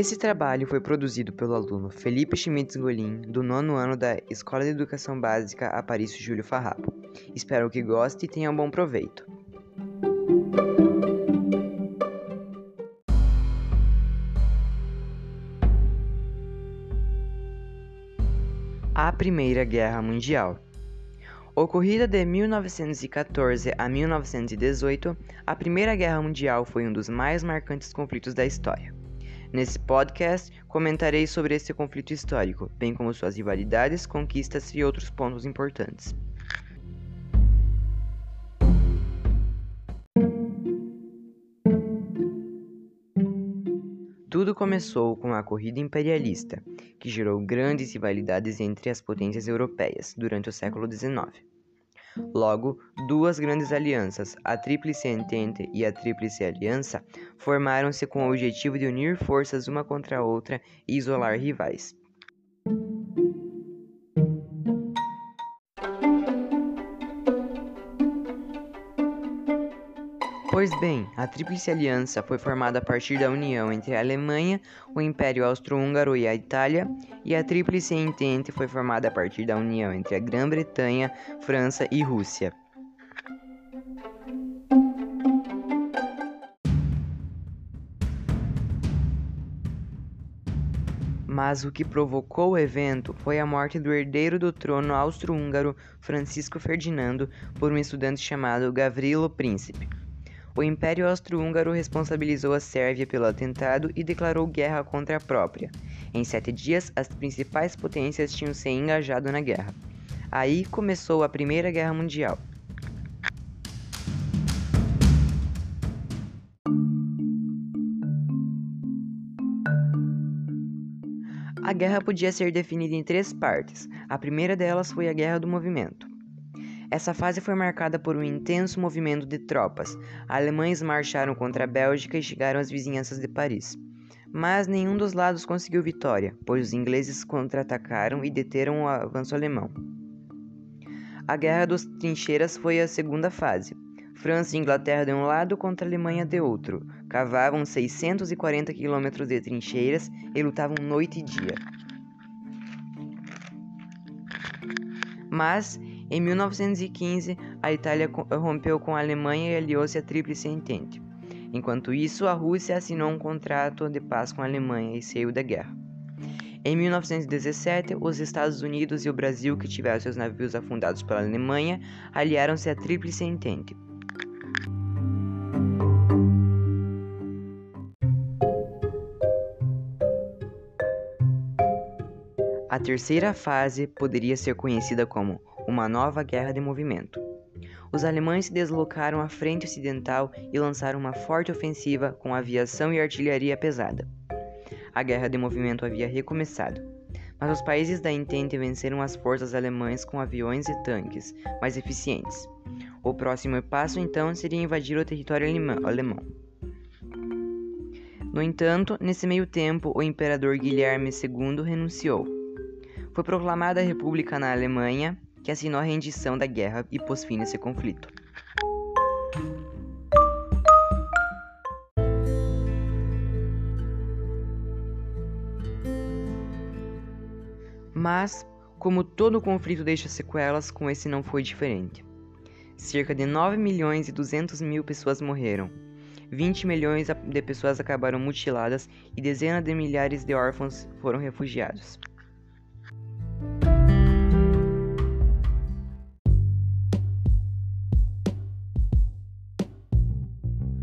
[0.00, 4.70] Esse trabalho foi produzido pelo aluno Felipe Schmitz Golin, do nono ano da Escola de
[4.70, 6.90] Educação Básica Aparício Júlio Farrapo.
[7.34, 9.26] Espero que goste e tenha um bom proveito.
[18.94, 20.58] A Primeira Guerra Mundial
[21.54, 25.14] Ocorrida de 1914 a 1918,
[25.46, 28.98] a Primeira Guerra Mundial foi um dos mais marcantes conflitos da história.
[29.52, 35.44] Nesse podcast, comentarei sobre esse conflito histórico, bem como suas rivalidades, conquistas e outros pontos
[35.44, 36.14] importantes.
[44.30, 46.62] Tudo começou com a corrida imperialista,
[47.00, 51.49] que gerou grandes rivalidades entre as potências europeias durante o século XIX.
[52.34, 57.04] Logo, duas grandes alianças, a Tríplice Entente e a Tríplice Aliança,
[57.36, 61.99] formaram-se com o objetivo de unir forças uma contra a outra e isolar rivais.
[70.50, 74.60] Pois bem, a Tríplice Aliança foi formada a partir da união entre a Alemanha,
[74.92, 76.90] o Império Austro-Húngaro e a Itália,
[77.24, 82.02] e a Tríplice Entente foi formada a partir da união entre a Grã-Bretanha, França e
[82.02, 82.52] Rússia.
[91.28, 96.58] Mas o que provocou o evento foi a morte do herdeiro do trono austro-húngaro Francisco
[96.58, 99.88] Ferdinando por um estudante chamado Gavrilo Príncipe.
[100.56, 105.70] O Império Austro-Húngaro responsabilizou a Sérvia pelo atentado e declarou guerra contra a própria.
[106.12, 109.72] Em sete dias, as principais potências tinham se engajado na guerra.
[110.30, 112.38] Aí começou a Primeira Guerra Mundial.
[121.62, 123.88] A guerra podia ser definida em três partes.
[124.08, 126.09] A primeira delas foi a Guerra do Movimento.
[126.90, 129.96] Essa fase foi marcada por um intenso movimento de tropas.
[130.28, 133.78] Alemães marcharam contra a Bélgica e chegaram às vizinhanças de Paris.
[134.32, 139.70] Mas nenhum dos lados conseguiu vitória, pois os ingleses contra-atacaram e deteram o avanço alemão.
[141.28, 143.76] A Guerra dos Trincheiras foi a segunda fase.
[144.16, 146.84] França e Inglaterra de um lado contra a Alemanha de outro.
[147.08, 151.54] Cavavam 640 quilômetros de trincheiras e lutavam noite e dia.
[155.30, 155.80] Mas
[156.10, 161.00] em 1915, a Itália rompeu com a Alemanha e aliou-se à Tríplice Entente.
[161.52, 165.42] Enquanto isso, a Rússia assinou um contrato de paz com a Alemanha e saiu da
[165.42, 165.72] guerra.
[166.64, 171.80] Em 1917, os Estados Unidos e o Brasil, que tiveram seus navios afundados pela Alemanha,
[172.12, 173.76] aliaram-se à Tríplice Entente.
[182.68, 187.20] A terceira fase poderia ser conhecida como uma nova guerra de movimento.
[187.92, 193.00] Os alemães se deslocaram à frente ocidental e lançaram uma forte ofensiva com aviação e
[193.00, 194.06] artilharia pesada.
[194.94, 196.80] A guerra de movimento havia recomeçado,
[197.38, 202.48] mas os países da Entente venceram as forças alemãs com aviões e tanques mais eficientes.
[203.02, 205.46] O próximo passo então seria invadir o território
[205.84, 206.18] alemão.
[208.32, 212.26] No entanto, nesse meio tempo, o imperador Guilherme II renunciou.
[213.12, 217.38] Foi proclamada a República na Alemanha que assinou a rendição da guerra e pôs fim
[217.38, 218.08] nesse conflito.
[227.94, 228.46] Mas,
[228.78, 232.02] como todo conflito deixa sequelas, com esse não foi diferente.
[232.76, 235.70] Cerca de 9 milhões e 200 mil pessoas morreram,
[236.30, 241.98] 20 milhões de pessoas acabaram mutiladas e dezenas de milhares de órfãos foram refugiados.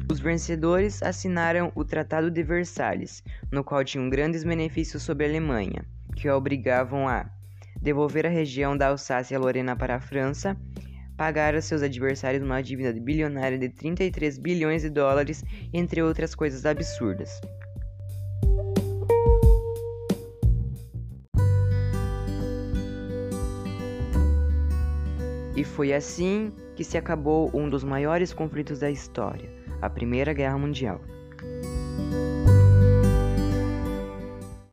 [0.10, 3.22] Os vencedores assinaram o Tratado de Versalhes,
[3.52, 5.84] no qual tinham grandes benefícios sobre a Alemanha,
[6.16, 7.30] que a obrigavam a
[7.82, 10.56] devolver a região da Alsácia-Lorena para a França,
[11.18, 15.44] pagar a seus adversários uma dívida bilionária de 33 bilhões de dólares,
[15.74, 17.42] entre outras coisas absurdas.
[25.54, 30.58] E foi assim que se acabou um dos maiores conflitos da história a Primeira Guerra
[30.58, 31.02] Mundial.